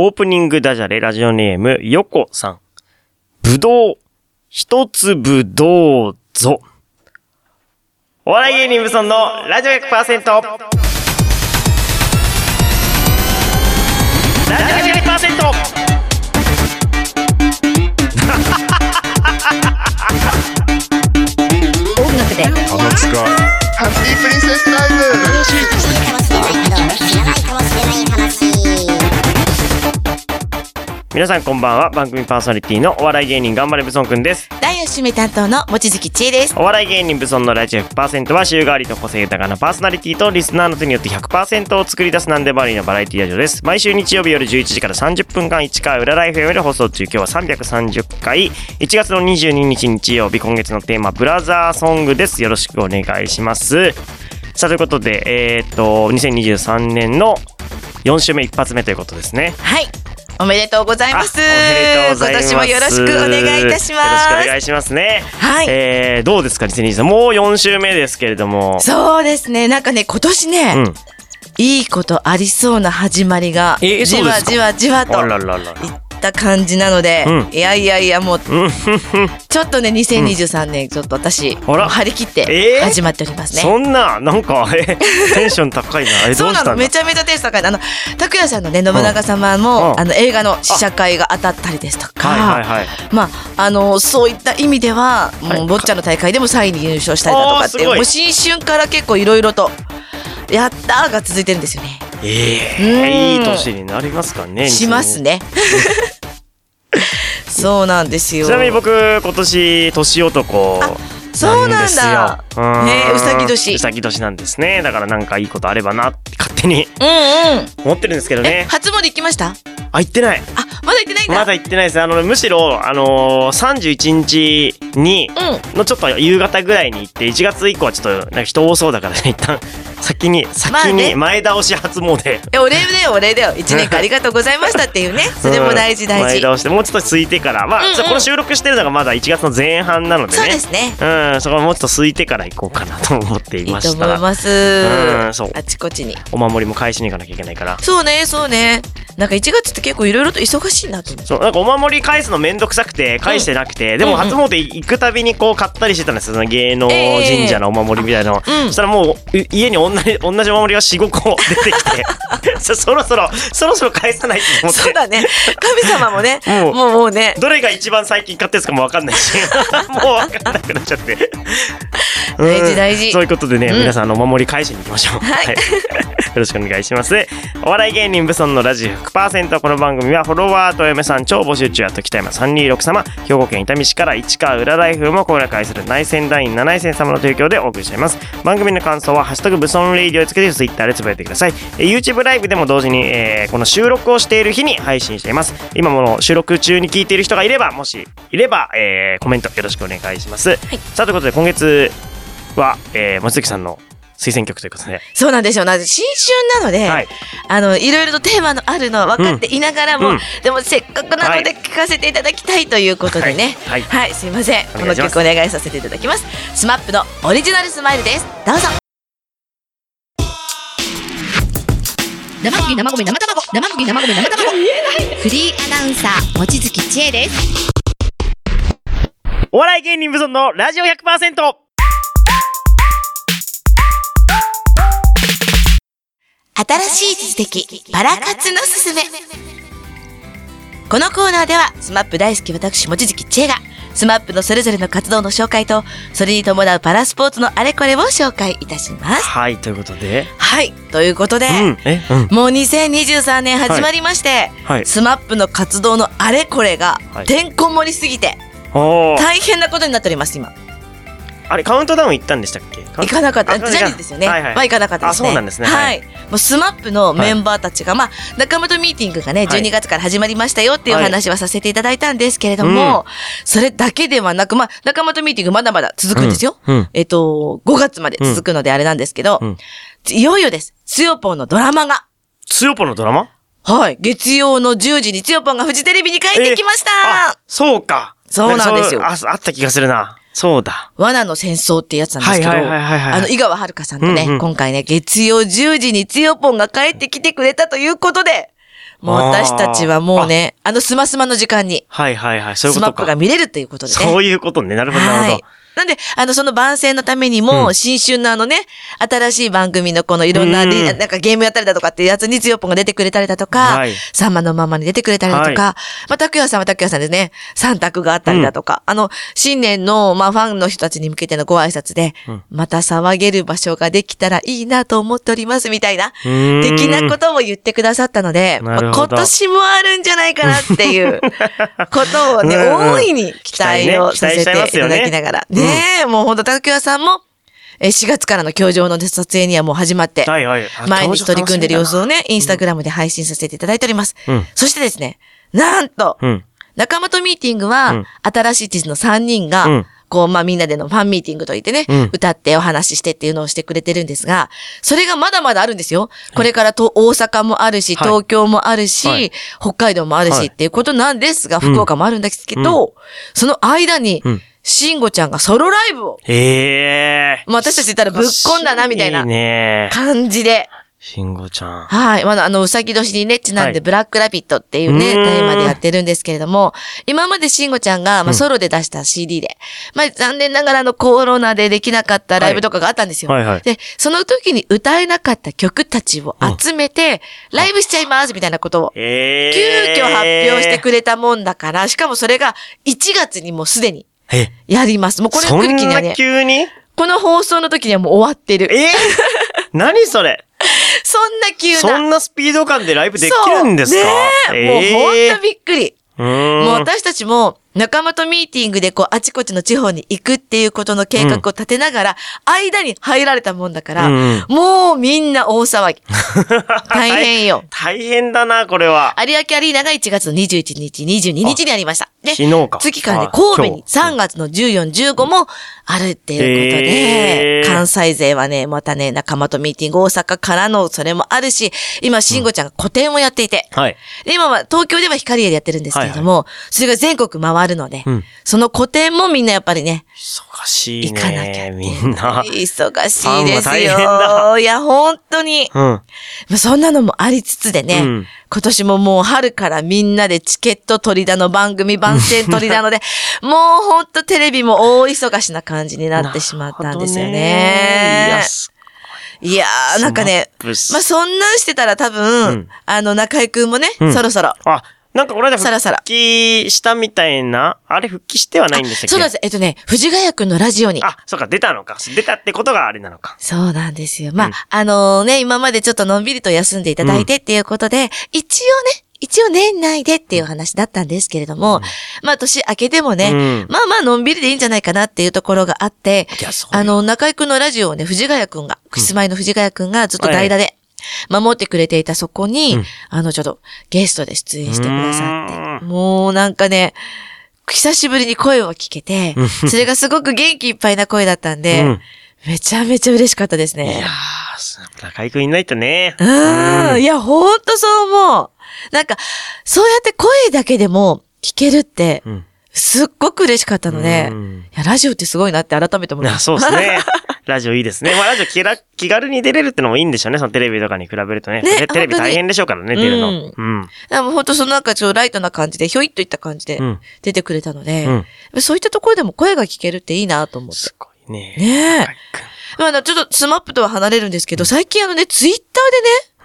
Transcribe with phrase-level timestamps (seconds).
[0.00, 2.60] オープニングダジャレラジオネーム、ヨコさん。
[3.42, 3.96] ぶどう、
[4.48, 6.60] 一粒どうぞ。
[8.24, 9.16] お笑い芸人ブソンの
[9.48, 9.90] ラジオ100%。
[9.90, 10.04] ラ
[14.84, 14.98] ジオ100%。
[21.98, 22.44] 音楽で。
[22.44, 23.26] 鼻つか。
[23.78, 24.98] ハッピープリンセスタイム
[31.14, 31.88] 皆さんこんばんは。
[31.88, 34.46] 番組パーソナリティのお笑い芸人頑張れブソンくんです。
[34.60, 36.54] 第4週目担当の望月千恵です。
[36.54, 43.64] お笑い芸人ブソンのラジオ100%は週替わりと個性豊かなパーソナリティとリスナーの手によって100%を作り出すなんでもありのバラエティラジオです。
[43.64, 47.04] 毎週日曜日夜11時から30分間1回裏ライフ FM で放送中。
[47.04, 48.50] 今日は330回。
[48.50, 52.42] 1月の22日日曜日、今月のテーマ、ブラザーソングです。
[52.42, 53.92] よろしくお願いします。
[54.54, 57.36] さあ、ということで、えーっと、2023年の
[58.04, 59.54] 4週目一発目ということですね。
[59.58, 59.88] はい。
[60.40, 61.36] おめでとうございます。
[61.36, 64.46] 今年もよろしくお願いいたしまよろしくおす。
[64.46, 65.24] 願いしますね。
[65.40, 68.78] はいえー、どうですか、2023もう4週目ですけれども。
[68.80, 69.66] そうですね。
[69.66, 70.94] なんかね、今年ね、うん。
[71.58, 75.74] いいことありそうな始まりが、えーじわじわじわとあららら
[76.18, 77.48] った感じなので、うん。
[77.52, 78.70] いやいやいや、もう、うん、
[79.48, 81.88] ちょっとね、2023年、ちょっと私、あら。
[81.88, 82.46] 張り切っえー？
[82.46, 83.62] て始まっておりますね。
[83.62, 84.96] そんな、なんか、え、
[85.34, 86.10] テンション高いな。
[86.34, 87.64] そううなの、めちゃめちゃテンション高い。
[87.64, 87.78] あの、
[88.18, 90.00] 拓也さんのね、信長様も、うん。
[90.00, 92.86] あの、映画の試写会が当たったりですとか、はいはいはい。
[93.12, 95.58] まあ、あの、そういった意味では、はい。
[95.58, 99.70] もう、ボッチャの大会でも3位に入賞したりだとかってもう新春から結構いろいろと、
[100.50, 101.98] やったーが続いてるんですよね。
[102.22, 104.68] えうんえいい年になりますかね。
[104.68, 105.38] しますね。
[107.48, 108.46] そうなんですよ。
[108.46, 110.80] ちなみに僕、今年、年男。
[111.34, 114.82] そうなんだんねえうさぎ年うさぎ年なんですね。
[114.82, 117.68] だからなんかいいことあればなって勝手にうんうん。
[117.84, 118.66] 思ってるんですけどえ、ね。
[118.68, 119.54] 初詣行きました？
[119.92, 120.42] あ、行ってない。
[120.56, 121.34] あ、まだ行ってないんだ。
[121.34, 122.00] まだ行ってないです。
[122.00, 125.78] あの、むしろ、あのー、31日に、うん。
[125.78, 129.60] のちょっと夕方ぐらいに行って、1月以降はちょっと、なんか人多そうだからね、一旦、
[130.00, 132.40] 先に、まあ先ねに前倒し初詣。
[132.52, 133.54] え、お礼だよ、お礼だよ。
[133.56, 135.24] 一年間ありがとうございましたっていうね。
[135.42, 136.24] それも大事大事。
[136.24, 140.38] 前倒して、もうちょっと空いてから、まあ、うんうんこの収録してるのがまだ1月の前半なのでね。
[140.38, 140.94] そうですね。
[141.34, 143.98] うん、そこはもうちょっと空いてから行こうかなと思っていいいました。
[143.98, 144.48] と思います。
[144.48, 146.16] うんそうあちこちに。
[146.32, 147.78] お守りも返しに行かなきゃいけないから。
[147.80, 148.82] そうね、そうね。
[149.18, 151.26] なんか1月って結構いろいろと忙しいなと思う。
[151.26, 156.34] そう、なんかお守り返すのめんどくさくて返してなくて、でもうんうん初詣行くたびにこう買ったりしてたんですよ。
[156.34, 158.42] その芸能神社のお守りみたいなの。
[158.46, 162.04] ええうんそしたらもうう家に同じ同じお守りが4、5個出てきて
[162.60, 164.80] そ、そろそろ、そろそろ返さないと思って。
[164.80, 165.24] そうだね。
[165.60, 169.34] 神様もね、 もうもうもうね、どれが一番最近買ってるんですかもわかんないし、
[169.88, 171.30] もうわかんなくなっちゃって。
[172.38, 175.20] 大事大事うんそういうことでね、うん皆さんあのお守り返しに行きましょう。
[175.20, 175.56] はい
[176.28, 177.26] よろしくお願いします。
[177.62, 188.18] お笑い芸人ブソンのラジオ100%この番組はフォロワーと嫁さん超募集中やと北山326様、兵庫県伊丹市から市川裏ライフもこれ会する内戦団員七井線様の提供でお送りしています。
[188.44, 191.54] 番組の感想はハッシュタグブソンレイディオをつけてツイッターでつぶやいてください。
[191.78, 195.54] えー YouTube ライブでも同時に、えーこの収録をしている日に配信しています。
[195.74, 200.56] 今もの収録中に聞いている人がいれば、もしいれば、えーコメントよろしくお願いします。
[200.94, 201.90] さあ、ということで今月
[202.56, 203.78] は、えー、望月さんの
[204.18, 205.64] 推薦曲ということで、そうなんですよ。
[205.64, 206.04] な新
[206.52, 207.08] 春なので、はい
[207.48, 213.56] あの、いろいろとテーマのあるのは分かっていながらも、うんうんでもせっかくなのはいで聞かせていただきたいということでね。
[213.66, 214.66] はいはい、すいません。
[214.66, 216.24] この曲お願いさせていただきます。
[216.54, 218.26] スマップのオリジナルスマイルです。
[218.44, 218.68] どうぞ。
[222.40, 224.50] 生麦生米生卵生麦生米生卵
[225.22, 227.70] フリーアナウンサー望月千恵です
[229.50, 231.67] お笑い芸人無尊のラジオ 100%!
[236.66, 239.02] 新しい知的パラ活のすすめ。
[240.88, 243.54] このコーナーではスマップ大好き私望月千恵が
[243.94, 249.22] スマップのそれぞれの活動の紹介とそれに伴うパラスポーツのあれこれを紹介いたします。
[249.22, 252.34] はい、ということで、はいということで、うん、え、うん。
[252.34, 254.86] もう2023年始まりまして、はい。
[254.86, 257.26] スマップの活動のあれこれがはい。
[257.26, 258.36] てんこ盛りすぎて
[258.72, 260.52] 大変なことになっております今
[261.50, 262.82] あれ、カウントダウン行ったんでしたっけ？
[262.82, 263.52] 行かなかった。
[263.52, 264.28] あジャニーズですよね。
[264.28, 265.28] はいはいは行かなかったですね。
[265.28, 265.76] あそうなんですねは。
[265.76, 273.06] はいもうスマップのメンバーたちが、まあ、仲間とミーティングがね、はい12月から始まりましたよっていうおはい話はさせていただいたんですけれども、
[273.44, 276.58] それだけではなく、まあ、仲間とミーティングまだまだ続くんですよ。
[276.66, 279.56] うんうんえっと、5月まで続くのであれなんですけど、うん
[280.10, 280.74] いよいよです。
[280.86, 282.06] つよぽんのドラマが。
[282.46, 283.28] つよぽのドラマ？
[283.64, 283.98] はい。
[284.00, 286.90] 月曜の10時につよぽんがフジテレビに帰ってきました、
[287.30, 288.14] あ、そうか。
[288.30, 290.16] そうなんですよあ、あった気がするな。
[290.38, 290.92] そうだ。
[290.96, 298.50] 罠の戦争ってやつなんですけど、はいはいはいはいはいあの、井川遥さんとね、うんうん今回ね、月曜10時につよぽんが帰ってきてくれたということで、
[299.00, 302.56] もう私たちはもうね、あのスマスマの時間に、はいはいはい。
[302.56, 302.86] そういうことか。
[302.86, 303.98] スマップが見れるということでね。
[303.98, 304.76] そういうことね。
[304.76, 305.32] なるほどなるほど。
[305.32, 305.44] はい。
[305.78, 307.74] なんで、あの、その番宣のためにうも、ん。
[307.74, 308.66] 新春のあのね、
[308.98, 313.94] 新しい番組のこのいろんななんかゲームやったりだとかっていうやつにつよぽんが出てくれたりだとか、はい。
[314.12, 315.76] さんまのまんまに出てくれたりだとか、は
[316.08, 322.42] まあ、たくやさんはたくやさんでね、さんタクがあったりだとか、あの、新年の、まあ、ファンの人たちに向けてのご挨拶で、うん。
[322.50, 331.20] また騒げる場所ができたらいいなと思っております、みたいな、的なことも言ってくださったので、まあ今年もあるんじゃないかなっていう
[331.90, 335.46] ことをね、大いに期待をさせていただきながら。
[335.50, 336.00] ねね。
[336.02, 337.20] え、もうほんと、竹谷さんも、
[337.80, 340.64] えー4月からの教場の撮影にはもう始まって、はいはい。
[340.80, 342.18] あ毎日取り組んでる様子をね。
[342.18, 344.16] ね、インスタグラムで配信させていただいております。
[344.26, 344.46] うん。
[344.54, 345.18] そしてですね、
[345.52, 346.44] なんと、うん。
[346.74, 349.86] 仲間とミーティングうはん、新しい地図の3人が、うん。
[350.08, 352.10] こう、まあ、みんなでのファンミーティングといってね、うん。
[352.12, 354.48] 歌ってお話ししてっていうのをしてくれてるんですが、
[354.80, 356.08] それがまだまだあるんですよ。
[356.34, 358.08] これからと大阪もあるし、はい。
[358.08, 359.30] 東京もあるし、はい。
[359.60, 360.46] 北海道もあるはい。
[360.46, 362.94] しっていうことなんですが、福岡もあるんですけど、
[363.34, 364.22] その間に
[364.68, 369.24] うん、慎吾ちゃんがソロライブを、ええまあ私たち言ったらぶっこんだなみたいな
[369.90, 370.68] 感じで、
[371.00, 371.86] 慎吾ちゃん。
[371.86, 372.24] はい。
[372.24, 373.80] まだあの、うさぎ年にね、ちなんで、はい。
[373.82, 375.24] ブラックラビットっていうね、うーん。
[375.24, 376.72] テーマでやってるんですけれども、
[377.06, 379.58] 今まで慎吾ちゃんが、まあ、ソロで出した CD で、
[379.94, 383.30] まあ、残念ながらあの、コロナでできなかったライブとかがあったんですよ。
[383.30, 383.60] はいはい。
[383.62, 387.22] で、その時に歌えなかった曲たちを集めて、
[387.52, 394.17] ライブしちゃいますみたいなことを、え急え遽発表してくれたもんだから、しかもそれが1月にもうすでにえ、
[394.66, 395.22] やります。
[395.22, 396.66] もうこれそんな来る気にはね、急に？
[396.96, 398.68] この放送の時にはもう終わってる。
[398.74, 398.90] え？
[399.72, 400.44] 何それ？
[401.04, 401.78] そんな急な。
[401.80, 404.52] そんなスピード感でライブできるんですか？
[404.52, 404.92] ねえ。
[404.92, 405.94] もうほんとびっくり。
[406.18, 416.02] もう私たちも仲間とミーティングでこうあちこちの地方に行くっていうことの計画を立てながら、間に入られたもんだから、うんもうみんな大騒ぎ。
[416.90, 417.62] 大変よ。
[417.70, 419.14] 大変だな、これは。
[419.24, 422.10] 有明アリーナが1月の21日、22日にありました。
[422.22, 425.46] で、昨日か次からね、あ神戸に今日3月の14、15も
[425.86, 426.40] あるっていう
[426.70, 431.72] ことで、関西勢はね、またね、仲間とミーティング大阪からのそれもあるし、
[432.02, 433.96] 今、慎吾ちゃんが個展をやっていて、はい。
[434.24, 441.70] で今は東京では光栄でやってるんですけれども、それが全国回るので、うんその個展もみんなやっぱりね、忙しい行かなきゃ。
[441.70, 442.42] みんな。
[442.42, 443.96] 忙しいですよ。
[443.96, 445.70] だいや、本当に。
[445.74, 445.82] うん。
[445.82, 446.02] ま
[446.54, 453.00] あそんなのもありつつでね、うん今年ももう春からみんなでチケット取りだの番組番宣取りだので、
[453.42, 458.42] もうほんとテレビも大忙しな感じになってしまったんですよね。
[459.40, 464.82] いや、ー、なんかね、まあそんなんしてたら多分、うんあの中井くんもね、うんそろそろ、あ、
[465.14, 469.38] なんかこの間さらさら復帰したみたいな、あれ復帰してはないんでしたっけそうなんです。
[469.42, 471.02] えっとね、藤ヶ谷くんのラジオに。
[471.02, 471.96] あ、そうか、出たのか。
[472.14, 473.36] 出たってことがあれなのか。
[473.38, 474.32] そうなんですよ。
[474.34, 481.80] まあ、うんあのね、今までちょっとのんびりと休んでいただいてっていうことで、一応ね、一応年内でっていう話だったんですけれども、
[482.22, 486.28] まあ年明けてもね、うんまあまあのんびりでいいんじゃないかなっていうところがあって
[486.70, 490.77] あの、中井くんのラジオをね、藤ヶ谷くんが、キスマイの藤ヶ谷くんがずっと代打で、
[491.28, 493.60] 守ってくれていたそこに、うんあの、ちょっと
[493.90, 496.94] ゲストで出演してくださうって、もうなんかね、
[497.70, 499.34] 久しぶりに声を聞けて、
[499.68, 502.00] それがすごく元気いっぱいな声だったんで、うん
[502.46, 504.04] めちゃめちゃ嬉しかったですいやね。
[504.04, 506.14] ー、中井くんいないとね。
[506.20, 507.02] うん。
[507.02, 508.50] いや、ほんとそう思う。
[508.94, 509.16] なんか、
[509.64, 512.44] そうやって声だけでも聞けるって、うん。
[512.72, 516.38] すっごく嬉しかったので、うんいや、ラジオってすごいなって改めて思いました。
[516.38, 517.00] そうですね。
[517.48, 518.14] ラジオいいですね。
[518.14, 520.38] まあ、ラジオ気ら 気軽に出れるってのもいいんでしょうね。
[520.38, 521.62] そのテレビとかに比べるとね。
[521.62, 523.30] ねテテレビ大変でしょうからね、出るの。
[523.30, 523.88] ううん。
[524.10, 528.04] でも本当そのなんかちょっとライトな感じで、ひょいっといった感じでうん出てくれたので、
[528.54, 530.76] うんそういったところでも声が聞けるっていいなと思って。
[530.76, 531.54] すごいね。
[531.56, 532.08] ね
[532.78, 535.60] えまあちょっとスマップとは離れるんですけど、最近あのね、ツイッタ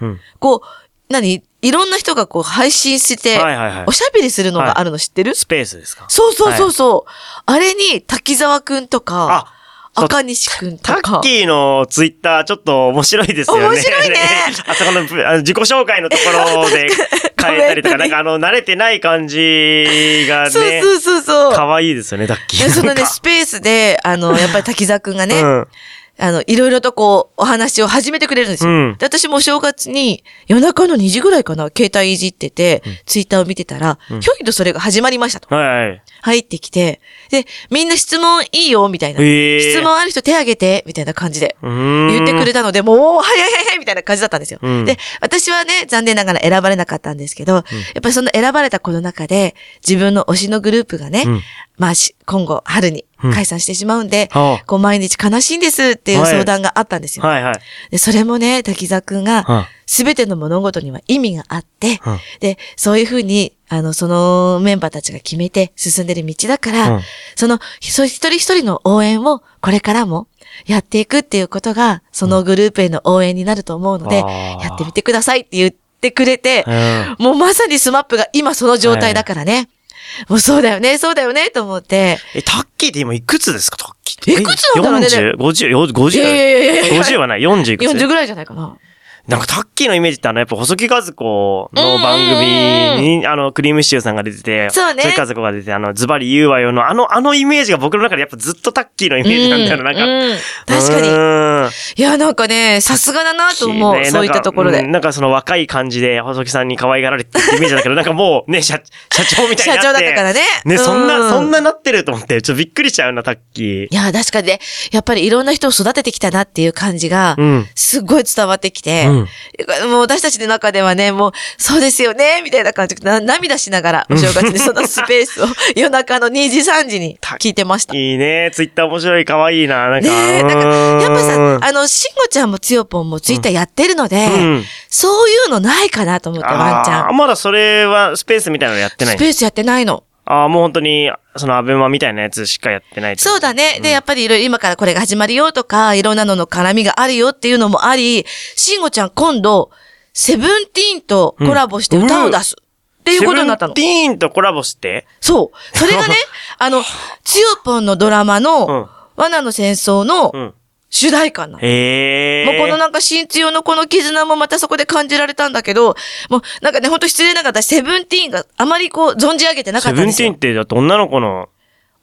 [0.00, 0.20] でね。
[0.40, 3.38] こう、何いろんな人がこう配信して
[3.86, 6.04] おしゃべりするのがあるの知ってる、スペースですか？
[6.08, 7.10] そうそうそうそう。
[7.46, 9.53] あれに、滝沢くんとか、
[9.94, 11.22] 赤西くんとタかッ。
[11.22, 13.66] キーのツイッターちょっと面白いですよね。
[13.68, 14.16] 面白いね
[14.66, 16.22] あそこのぶあの自己紹介のとこ
[16.60, 16.88] ろで
[17.40, 21.52] 変えたりとか、なんかあの、慣れてない感じがそうね、そうそうそう。
[21.52, 22.64] 可愛いですよね、タッキー。
[22.64, 25.68] でそのね、スペースで、あの、やっぱり滝沢くんがね、うん
[26.18, 28.70] あの、いろいろとこう、お話を始めてくれるんですよ。
[28.70, 35.52] うんで私もお正月に、夜中の2時ぐらいかな、携帯いじってて、ツイッターを見てたら、ひょいとそれが始まりましたと。
[35.54, 36.02] はいはい。
[36.22, 39.20] 入ってきて、で、みんな質問いいよ、みたいな。
[39.20, 41.56] へー質問ある人手挙げて、みたいな感じで。
[41.62, 44.60] 言ってくれたので、もう、はいはいはいはいみたいな感じだったんですよ。
[44.62, 47.64] うんで、私はね、残念ながら選ばれなかったんですけど、やっ
[48.00, 49.54] ぱりその選ばれた子の中で、
[49.86, 51.42] 自分の推しのグループがね、うん
[51.76, 54.64] まあし、今後、春に解散してしまうんで、はあ。
[54.66, 57.24] こう、毎日悲しいんですっていうはい相談があったんですよ。
[57.24, 57.42] はい。
[57.42, 57.54] はい。
[57.90, 62.18] で、それもね、滝沢くんがはあ、すべての物事には意味があって、うん。
[62.40, 67.00] で、そういうふうに、あの、そのメンバーたちが決めて進んでる道だから、うん。
[67.34, 70.28] その、一人一人の応援をこれからも
[70.66, 77.24] やっていくっていうことが、そのグループへの応援になると思うので、やってみてくださいって言ってくれて、うん。
[77.24, 79.68] もうまさにスマップが今その状態だからね。
[80.28, 82.18] もうそうだよね、そうだよね、と思って。
[82.34, 84.42] え、タッキーって今いくつですか、タッキーって？
[84.42, 86.16] いくつなんだろうね ?40、50、50?
[86.16, 86.18] い？
[86.18, 88.76] やいやいやいや50はない、40いくつ？40ぐらいじゃないかな。
[89.26, 100.04] なんかタッキーのイメージってあの、やっぱ細木和子の番組に、あの、クリームシチューさんが出てて、そうね細木和子が出てて、あの、ズバリ言うわよの、あの、あのイメージが僕の中でやっぱずっとタッキーのイメージなんだよな、なんか。
[100.04, 101.08] うん確かに。
[101.08, 101.70] に。
[101.96, 103.94] いや、なんかね、さすがだなと思う。
[103.94, 104.82] ねそういったところで。
[104.82, 108.78] なんかその若い感じで、細木さんに可愛がられてるイメージだけど、 なんかもうね、社、
[109.10, 109.82] 社長みたいにな。
[109.82, 113.84] 社長だったからねね、そんうな、んそんななってると思って、ちょっとびっくりしちゃうな、タッキー。
[113.86, 114.60] いや、確かにね、
[114.92, 117.68] やっぱりいろんな人を育ててきたなっていう感じがう、ん。
[117.74, 119.28] すっごい伝わってきて、うん
[119.90, 127.94] もう私たちの中ではね、もう、そうですよね、みたいな感じで、な涙しながら、お正月にそのスペースを 夜中の2時3時に聞いてました。
[127.94, 128.50] いいね。
[128.52, 129.88] ツイッター面白い、可愛いな。
[129.88, 130.08] なんか。
[130.08, 137.06] ねえ、だから、やっぱさ、うんあの、しんごちゃんもつよぽんもツイッターやってるので、うんそういうのないかなと思って、ワンちゃん。
[137.08, 139.18] あーまだそれはスペースみたいなのやってないス。
[139.18, 140.04] ペースやってないの。
[140.26, 143.16] ああ、もう本当に、そのアベマみたいなやつしかやってない。
[143.16, 143.80] そうだね。
[143.82, 148.24] で、やっぱりいろいろ今からこれが始まるよとか、いろんなのの絡みがあるよっていうのもあり、
[148.56, 149.70] しんごちゃん今度、
[150.12, 152.56] セブンティーンとコラボして歌を出す。
[153.00, 153.82] っていうことになったのセ。
[153.82, 155.06] ブンティーンとコラボして？
[155.20, 155.78] そう。
[155.78, 156.14] それがね、
[156.58, 156.82] あの、
[157.22, 160.54] つよぽんのドラマうんの、罠の戦争のうん。
[160.96, 161.58] 主題歌なの。
[161.58, 162.46] へえ。
[162.46, 165.96] もうこのなんか新つよのこの絆もまたそこで感じられたんだけど、
[166.30, 170.54] もうなんかね、ほんと失礼ながら私セブンティーンがあまりこう存じ上げてなかセったんですよブンティーンっ。
[170.54, 171.48] て、だって女の子の、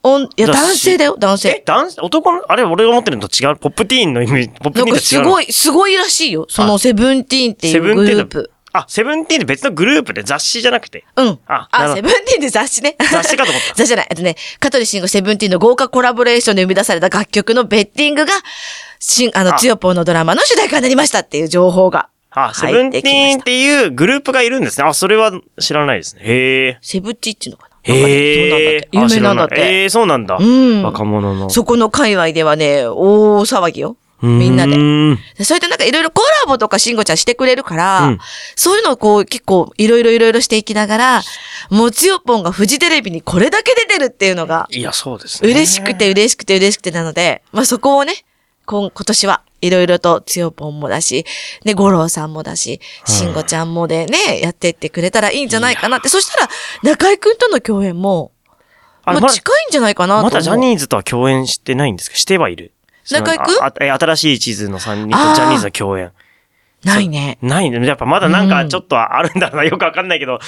[0.03, 3.55] おんいや、男性だよ、男え性。、男性、男の、あれ俺が思ってるのと違う？
[3.55, 5.25] ポップティーンのイメージ、ポップテなんかィーンと違うの。
[5.25, 6.45] すごい、すごいらしいよ。
[6.49, 8.50] そのセブンティーンっていうグループ。
[8.73, 11.03] あ、セブンティーンって別のグループで雑誌じゃなくて。
[11.15, 11.39] うん。
[11.45, 12.95] あ、あセブンティーンって雑誌ね。
[13.11, 14.07] 雑誌かと思った雑誌じゃない。
[14.09, 18.33] えっとね、香取慎吾セブンティーンの豪華コラボレーションで生み出された楽曲のベッティングが、
[18.99, 22.09] しん、あの、あつよぽんのドラマの主題歌になりましたっていう情報が。
[22.29, 23.03] あ、セブンティ。
[23.03, 24.87] ーンっていうグループがいるんですね。
[24.87, 26.21] あ、それは知らないですね。
[26.23, 26.77] へえ。
[26.81, 27.71] セブチっていうのかな？
[27.83, 28.87] へえ。
[28.93, 29.09] そうなんだって。
[29.15, 29.55] 有名なんだって。
[29.59, 30.37] ええ、そうなんだ。
[30.39, 31.49] うん若者の。
[31.49, 33.97] そこの界隈ではね、大騒ぎよ。
[34.21, 34.75] みんなでう。
[34.75, 38.19] ーんでそれでなんかいろいろコラボとかしんごちゃんしてくれるから、うん
[38.55, 41.21] そういうのをこう結構いろいろいろいろしていきながら、
[41.69, 45.49] もうつよぽんがフジテレビにこれだけ出てるっていうのが、いや、そうですね。
[45.49, 48.13] 嬉しくて嬉しくて嬉しくてなので、まあそこをね、
[48.65, 51.25] 今今年はいろいろとつよぽんもだし、
[51.65, 56.09] ね、五郎さんもだし、しんごちゃんもでね、やってってくれたらいいんじゃないかなって。
[56.09, 56.49] そしたら、
[56.83, 58.31] 中井くんとの共演も、
[59.03, 60.23] あままあ近いんじゃないかなと。
[60.23, 62.15] まだジャニーズとは共演してないんですか？
[62.15, 62.71] してはいる。
[63.05, 63.55] 中居君？
[63.55, 66.11] そのああえ新しい地図の3人とジャニーズの共演。
[66.83, 67.37] ないね。
[67.41, 67.85] ないね。
[67.85, 69.63] やっぱまだなんかちょっとあるんだろうな。
[69.65, 70.39] よくわかんないけど。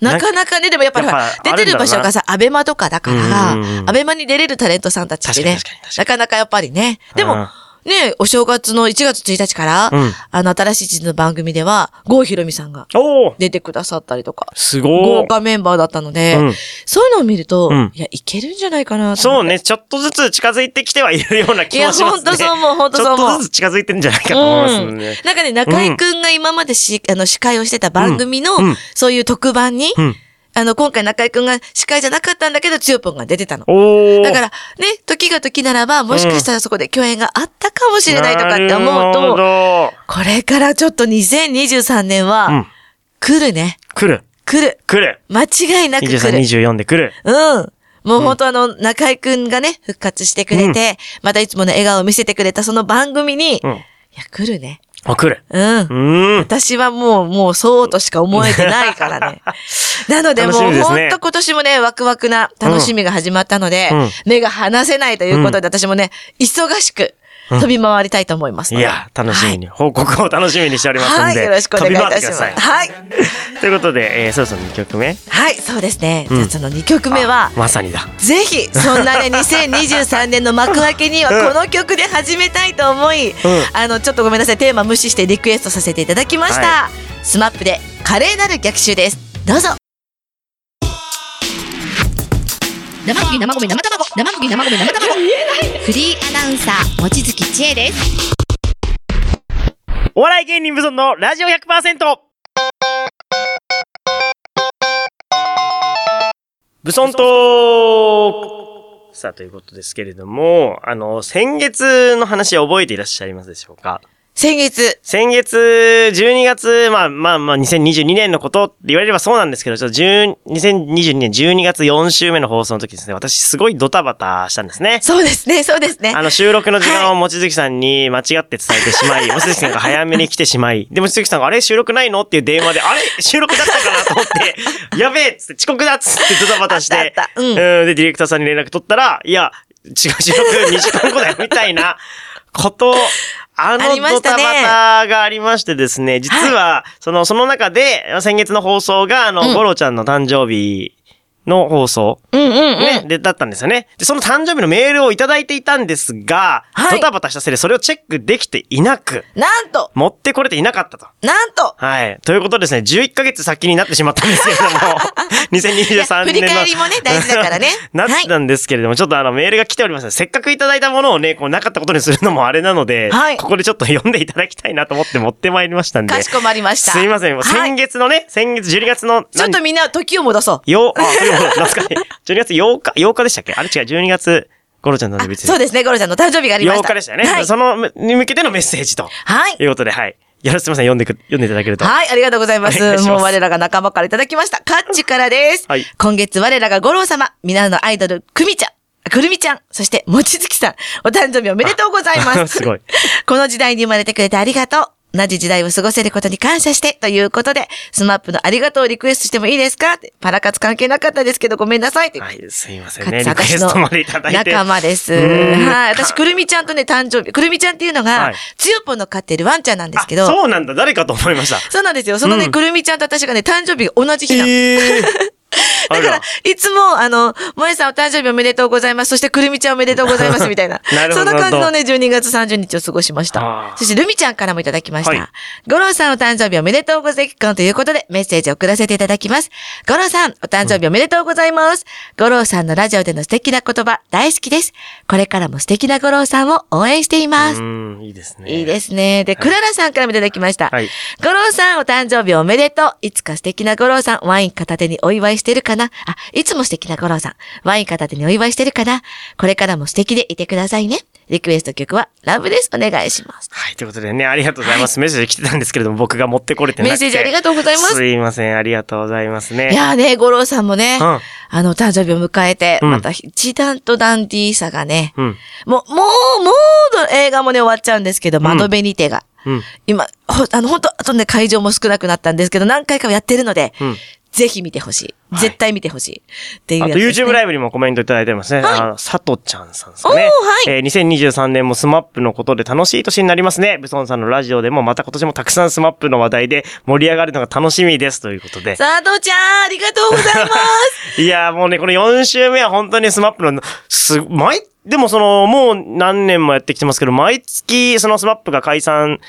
[0.00, 1.06] なかなかね、でもやっぱり
[1.44, 3.52] 出てる場所がさ、アベマとかだから
[3.86, 5.58] アベマに出れるタレントさんたちってね
[5.98, 6.98] なかなかやっぱりね。
[7.16, 7.48] でもうん、
[7.84, 12.86] ね、お正月の1月1日からうん、あの、新しい地図の番組では、郷ひろみさんが
[13.38, 14.90] 出てくださったりとか、すごい。
[15.22, 16.52] 豪華メンバーだったのでうん、
[16.86, 19.16] そういうのを見るとうん、いや、いけるんじゃないかな。
[19.16, 19.60] そうね。
[19.60, 22.04] ちょっとずつ近づいてきてはいるような気もしますね。
[22.04, 25.20] いやほんとそう思うほんとそう思うちょっとずつ近づいてるんじゃないかと思いますね。
[25.24, 28.52] なんかね、中井くんが今までし、あの、司会をしてた番組の
[28.94, 30.16] そういう特番に、うん。
[30.54, 33.64] あの、今回中井くんが司会じゃなかったんだけど、つよぽんが出てたの。
[34.22, 34.52] だから、ね、
[35.06, 42.66] 時が時ならば、もしかしたらそこで共演があったかもしれないとかって思うと、どこれからちょっと2023年うんは、
[43.20, 43.78] 来るね。
[43.94, 44.24] 来る。
[44.44, 44.78] 来る。
[44.86, 45.20] 来る。
[45.28, 46.38] 間違いなく来23、る。
[46.38, 47.12] 24で来る。
[47.24, 47.30] う
[47.60, 47.72] ん。
[48.02, 53.70] もう本当あの、中井くんがね、復活してくれて、またいつもの笑顔を見せてくれたその番組に、いうん。
[53.70, 54.80] や、来るね。
[55.04, 55.42] あ、来る。
[55.48, 55.84] うんう。
[55.84, 56.38] ーん。
[56.40, 59.42] 私はもう、もうそうとしか思えてないからね。
[60.08, 67.14] なのでもう、ほんと今年もね、ワクワクな楽しみが始まったので、うん目が離せないということで、私もね、忙しく
[67.58, 68.74] 飛び回りたいと思います。
[68.74, 71.22] いや、楽しみに、報告を楽しみにしておりますんで。
[71.22, 72.42] はい、よろしくお願いいたします。
[72.42, 72.88] はい。
[72.88, 73.60] い。
[73.60, 75.16] ということで、えー、そろそろ2曲目。
[75.28, 76.26] はい、そうですね。
[76.30, 78.06] うんじゃあその2曲目はあ、まさにだ。
[78.18, 83.34] ぜひ、そんなね、2023年の幕開けにはうんこの曲で始めたいと思い、ん
[83.72, 86.60] あの、ちょっとごめんなさい、テーマ無視してリクエストさせていただきました。
[86.60, 86.90] は
[87.22, 89.18] スマップで華麗なる逆襲です。
[89.46, 89.79] どうぞ。
[93.12, 95.14] 生麦生米生卵生麦生米生卵
[95.84, 98.32] フリーアナウンサー、望月千恵です。
[100.14, 102.18] お笑い芸人無尊のラジオ 100%!
[106.84, 114.00] ブソントークさあ、ということですけれども、あの、先月の話覚えていらっしゃいますでしょうか？
[114.34, 114.98] 先月。
[115.02, 125.00] 先月、12月、まあまあまあ、2022年のことって言われればそうなんですけど、ちょっと10 2022年12月4週目の放送の時ですね、私すごいドタバタしたんですね。
[125.02, 126.14] そうですね、そうですね。
[126.16, 134.56] あの、収録の時間を望月さんに間違って伝えてしまい、望月さんが早めに来てしまい、で、望月さんが、あれ収録ないのっていう電話で、あれ収録だったかなと思って、
[134.96, 139.50] やべえっつって遅刻だっつってドタバタして、あったあったうんで、ディレクターさんに連絡取ったら、いや、
[139.84, 141.98] 違う収録2時間後だよ、みたいな
[142.52, 142.94] こと、
[143.62, 149.54] ああのドタバタがありましてですね、実は、その、その中で、先月の放送が、あの、うん。
[149.54, 150.94] ゴロちゃんの誕生日
[151.50, 152.78] の放送、うんうんうん。
[152.78, 153.88] ね、で、だったんですよね。
[153.98, 161.06] で、その誕生日のメールをいただいていたんですが、はいドタバタしたせいでそれをチェックできていなく、なんと持ってこれていなかったと。
[161.22, 162.18] なんとはい。
[162.24, 164.70] ということでですね、11ヶ月先になってしまったんですけれども、
[165.52, 166.32] 2023年の。
[166.32, 176.14] 振り返りもね大事だからね なったんですけれども、ちょっとあの、メールが来ておりますせっかくいただいたものをね、こう、なかったことにするのもあれなので、はいここでちょっと読んでいただきたいなと思って持ってまいりましたんで。
[176.14, 176.92] かしこまりました。
[176.92, 177.34] すいません。
[177.34, 180.70] もうはい先月のね、先月12月の、ちょっとみんな時を戻そう。
[180.70, 181.02] よ、あ、
[181.56, 182.32] 懐かしい。
[182.32, 183.54] 12月8日、8日でしたっけ？
[183.54, 184.50] あれ違う、12月、
[184.82, 186.88] ゴロちゃんの誕生日そうですね、ゴロちゃんの誕生日がありました。
[186.88, 187.28] 8日でしたよね。
[187.28, 187.46] はい。
[187.46, 189.08] その、に向けてのメッセージと。
[189.24, 190.16] はいいうことで、はい。
[190.42, 190.86] よろしくすみません。
[190.86, 191.84] 読んでく、読んでいただけると。
[191.84, 192.80] はい、ありがとうございます。
[192.80, 194.62] ますもう我らが仲間からいただきました。
[194.64, 195.66] カッチからです。
[195.68, 198.70] はい今月我らが五郎様、皆のアイドル、クミちゃん。
[199.10, 202.58] くるみちゃん、そして、もちづきさん、お誕生日おめでとうございます。
[202.58, 202.80] すごい。
[203.26, 204.99] この時代に生まれてくれてありがとう。
[205.12, 209.98] 同じ時代を過ごせることに感謝して、ということで、スマップのありがとうをリクエストしてもいいですか？
[210.20, 212.20] パラ活関係なかったですけど、ごめんなさいって。
[212.20, 213.24] はい、すいませんね。
[213.24, 214.50] リクエストまでいただいて。
[214.52, 215.12] 仲間です。
[215.12, 215.92] はい。
[215.94, 217.32] 私、くるみちゃんとね、誕生日。
[217.32, 220.74] くるみちゃんっていうのが、はいつよぽんの飼ってるワンちゃんなんですけあど、そうなんだ。
[220.74, 221.58] 誰かと思いました。
[221.70, 222.18] そうなんですよ。
[222.18, 224.48] そのね、うんくるみちゃんと私がね、誕生日が同じ日なの。
[224.48, 225.02] ええ
[225.88, 229.10] だから、いつも、あの、萌えさんお誕生日おめでとうございます。
[229.10, 230.46] そして、くるみちゃんおめでとうございます。
[230.48, 230.80] みたいな。
[230.92, 233.76] なるほどそんな感じのね、12月30日を過ごしましあたー。
[233.76, 235.10] そして、ルミちゃんからもいただきました。
[235.10, 235.20] はい
[235.68, 237.54] ゴローさんお誕生日おめでとうございます。
[237.54, 239.50] ということで、メッセージを送らせていただきます。
[239.86, 241.84] ゴローさん、お誕生日おめでとうございます。
[242.18, 244.72] ゴローさんのラジオでの素敵な言葉、大好きです。
[245.08, 247.60] これからも素敵なゴローさんを応援しています。
[247.60, 248.50] うん、いいですね。
[248.50, 249.24] いいですね。
[249.24, 250.70] で、クララさんからもいただきました。
[250.70, 250.88] はい
[251.22, 252.96] ゴローさん、お誕生日おめでとう。
[253.02, 255.86] いつか素敵なゴローさん、ワイン片手にお祝いしてるかな？
[256.06, 259.02] あ、いつも素敵なゴローさん、ワイン片手にお祝いしてるかな？
[259.36, 260.98] これからも素敵でいてくださいね。
[261.28, 262.70] リクエスト曲は、ラブです。
[262.74, 263.48] お願いします。
[263.52, 264.98] はい、ということでね、ありがとうございます。
[264.98, 266.90] メッセージ来てたんですけれども、僕が持ってこれてなくて。
[266.90, 269.70] メッセージありがとうございますすいません、ありがとうございますね。
[269.72, 271.20] いやーね、ゴローさんもね、うん
[271.52, 275.36] あの、誕生日を迎えて、うんまた一段とダンディーさがね、うん。
[275.66, 279.24] もう、もう、もう、映画もね、終わっちゃうんですけど、窓辺にてが。
[279.46, 279.62] うん。
[279.86, 283.96] 今、ほ、あの、本当あとね、会場も少なくなったんですけど、何回かはやってるので、うん
[284.32, 285.04] ぜひ見てほしい。
[285.04, 286.22] はい絶対見てほしい。
[286.58, 288.62] っていうあと YouTube ライブにもコメントいただいてますね。
[288.62, 290.22] はいあの、佐藤ちゃんさんですかね。
[290.22, 290.30] はい
[290.66, 293.78] えー2023年もスマップのことで楽しい年になりますね。
[293.78, 298.76] ブソンさんのラジオでもまた今年もたくさんスマップの話題で盛り上がるのが楽しみですということで。
[298.76, 300.50] 佐藤ちゃん、ありがとうございま
[301.14, 301.22] す。
[301.22, 309.20] いやーもうね、この4週目は本当にスマップの、す、毎、でもその、もう何年もやってきてますけど、毎月そのスマップが解散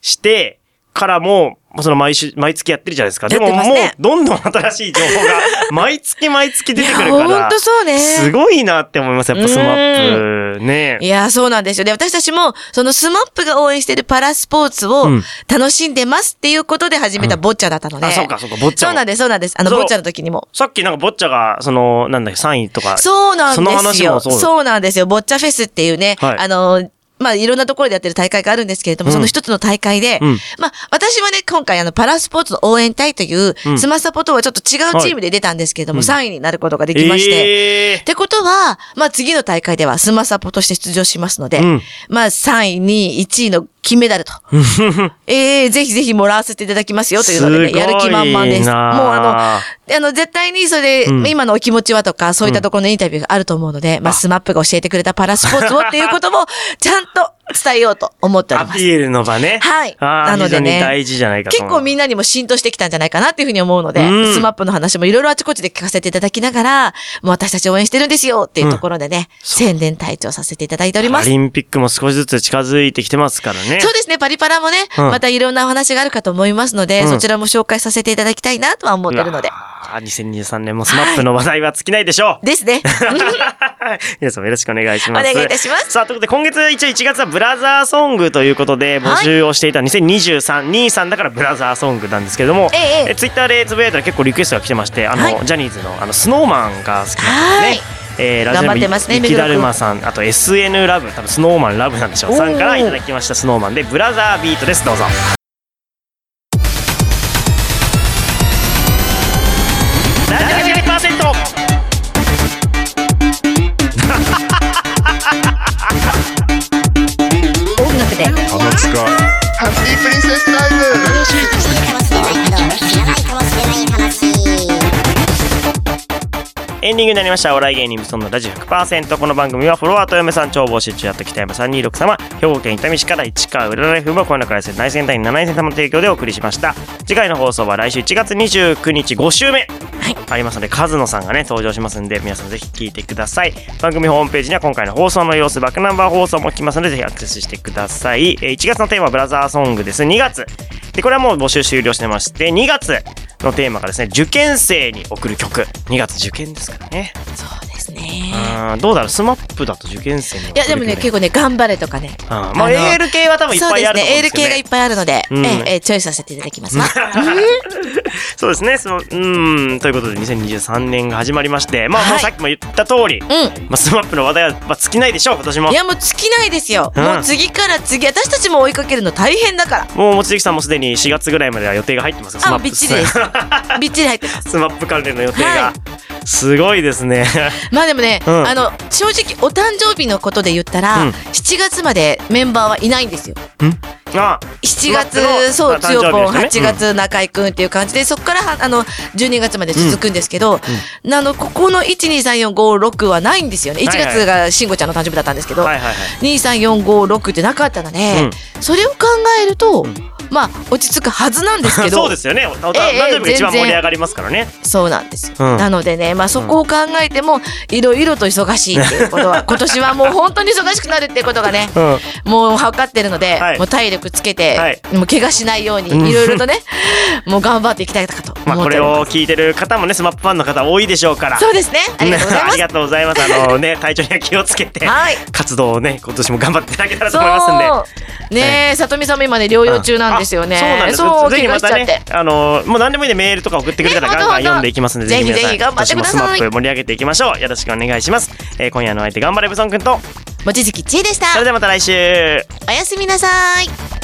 [0.00, 0.58] して、
[0.94, 3.28] からもう、その毎週、毎月やってるじゃないですか。
[3.28, 3.64] でももう
[3.98, 5.32] どんどん新しい情報が、
[5.70, 7.08] 毎月毎月出てくるから。
[7.08, 10.60] いやほんとそうねすごいなって思います、やっぱスマップ。
[10.60, 11.84] ねいや、そうなんですよ。
[11.84, 18.06] で、私たちも、そのスマップが応援しているパラスポーツをうん楽しんでますっていうことで始めたボッチャだったので。
[18.06, 19.54] あそうかそうかボッチャもそうなんです、そうなんです。
[19.56, 20.48] あの、ボッチャの時にも。
[20.52, 22.98] さっきなんかボッチャが、その、なんだっけ、3位とか。
[22.98, 24.10] そうなんそのですよ。
[24.10, 25.06] 話もそうそうなんですよ。
[25.06, 29.14] ボッチャフェスっていうね、はいあの、まあ、いろんなところでやってる大会があるんですけれども、うん。
[29.14, 30.38] その一つの大会で、うん。
[30.58, 33.78] まあ、私はね、今回あの、パラスポーツの応援隊という、うん。
[33.78, 41.82] スマサポとはちょっと違うチームで出たんですけれども、3位になることができまして、えってことは、まあ次の大会ではスマサポとして出場しますので、うん。
[42.08, 44.32] まあ3位、2位、1位の金メダルと。
[45.26, 48.68] ええぜひぜひもらわせていただきますよというのでね、やる気満々です。
[48.68, 51.26] もうあの、あの、絶対にそれで、うん。
[51.26, 56.46] 今のお気持ちはとか、そういったところのインタビューがあると思うので、まあスマップが教えてくれたパラスポーツをっていうことも、
[56.78, 58.76] ちゃんと伝えようと思っております。
[58.76, 59.60] アピールの場ね。
[59.62, 59.96] はい。
[60.00, 60.80] なのでね。
[60.80, 71.24] 大事じゃないかと結構みんなにも浸透してきたんじゃないかなっていうふうに思うので、うんスマップの話もいろいろあちこちで聞かせていただきながら、もう私たち応援してるんですよっていうところでね、宣伝隊長させていただいております。
[71.24, 73.80] パリンピックも少しずつ近づいてきてますからね。
[73.80, 79.50] そうですね、パリパラもね、うんまたいろんなお話があるかと思いますので、うんそちらも紹介させていただきたいなとは思ってるので。
[79.50, 82.46] あー2023年もスマップの話題は尽きないでしょう。
[82.46, 82.80] ですね。
[84.20, 85.30] 皆さんもよろしくお願いします。
[85.30, 95.46] お願いいたしますさあ、ということで今月一応1月はブラザーソングということで募集をしていた2023、23だからブラザーソングなんですけれども、ええツイッターでつぶやいたら結構リクエストが来てまして、あの、はい。
[95.46, 97.22] ジャニーズのあのスノーマンが好きなんですね。
[97.22, 97.80] はい。
[98.18, 102.32] えー、ラジオネーム頑張ってますね雪だるまさんあと SN ラブ多分スノーマンラブなんでしょう。
[102.34, 104.84] さんからいただきましたスノーマンでブラザービートです。
[104.84, 105.04] どうぞ
[126.90, 127.52] エンディングになりました。
[127.52, 129.16] お笑い芸人無尊のラジオ100%。
[129.16, 136.74] この番組はフォロワーと嫁さん超募集中やった北山326様、兵庫県伊丹市から市川浦ライフもこの中から内戦隊員7戦様の提供でお送りしました。
[137.06, 139.68] 次回の放送は来週1月29日5週目。
[140.28, 143.52] ありますので、カズノさんがね、登場しますんで、皆さんぜひ聞いてください。
[143.80, 148.36] 番組ホームページには今回の放送の様子、バックナンバー放送も来ますので、ぜひアクセスしてください。
[148.42, 150.02] えー1月のテーマはブラザーソングです。
[150.02, 150.44] 2月。
[150.92, 153.04] で、これはもう募集終了してまして、2月
[153.46, 155.62] のテーマがですね、受験生に送る曲。
[155.86, 157.12] 2月受験ですからね。
[157.34, 157.69] そう
[158.00, 158.76] ね。
[158.80, 159.08] どうだろう？
[159.10, 162.16] スマップだと受験生いや、でもね、結構ね、頑張れとかね。
[162.28, 164.16] 構、うんまあ、あのエール系は多分いっぱいあると思うんそうですね。
[164.16, 166.76] エールですけど、ね、系がいっぱいあるので、うんええええチョイスさせていただきます。
[166.76, 166.88] ま あ
[168.36, 169.16] そうですねそのう
[169.74, 173.22] んということで2023年が始まりましてまあ、はいもうさっきも言った通り、う
[173.68, 175.72] まあ、スマップの話題は、まあ、尽きないでしょう今年もん。
[175.72, 176.92] いや、もう尽きないですよ。
[176.94, 179.86] うんもう次から次、私たちも追いかけるの大変だから。
[179.94, 183.18] もう望月さんもすでに4月ぐらいまでは予定が入ってますよスマあ、ップびっちりです。
[183.80, 184.50] びっちり入ってます。
[184.50, 185.72] スマップ関連の予定が、は
[186.24, 187.26] すごいですね。
[187.72, 188.46] まあでもね、うん。
[188.46, 191.08] あの、正直お誕生日のことで言ったら、うん。
[191.10, 193.36] 7月までメンバーはいないんですよ。
[194.12, 198.84] あ7マップの月、そう、誕つよぽん、生日ですね8月、中居くんっていう感じで、そこからは、あの、
[199.16, 203.82] 12月まで続くんですけど、あの、ここの1、2、3、4、5、6はないんですよね。
[203.82, 204.14] 1はいはい。
[204.14, 205.94] 月が慎吾ちゃんの誕生日だったんですけど、はいはいはい。
[206.22, 208.30] 2、3、4、5、6ってなかったので、
[208.60, 208.96] それを考
[209.42, 209.86] えると、
[210.30, 215.34] まあ、落ち着くはずなんですけど、 そうですよね誕ええ生日が一番盛り上がりますからね、そうなんですよ。
[215.38, 217.40] うんなのでね、まあそこを考えても、
[217.70, 226.60] いろいろと忙しいっていうことは、 今年はもう本当に忙しくなるっていうことがね、うんもう分かってるので、はいもう体力つけて、はいもう怪我しないように、うんいろいろとね、
[227.26, 228.80] もう頑張っていきたいかとまあ、これ。
[228.80, 231.80] を聞いてる方もねスマップファンの方多いでしょうからそうですね。
[231.98, 232.56] ありがとうございあます。
[232.56, 233.22] りがとうございます。
[233.22, 238.40] あのね、体調には気をつけて、はい活動をね、今年も頑張っていただけたらと思いますんで。
[238.40, 240.56] ねえ、さとみさんも今ね、療養中なんですよね。
[240.56, 247.40] あそうなんですそう、ぜひまたねあのもう何でもいいんでメールとか送ってくれたらねガンガン読んでいきますんで、ぜひ皆さんぜひ頑張ってくださいスマップ盛り上げていきましょう。
[247.40, 248.30] よろしくお願いします。
[248.58, 250.00] えー今夜のお相手、頑張れブソン君と、
[250.44, 251.44] 望月千恵でしたそれ。
[251.44, 251.92] ではまた来週。
[252.68, 253.28] おやすみなさ
[253.62, 253.99] い。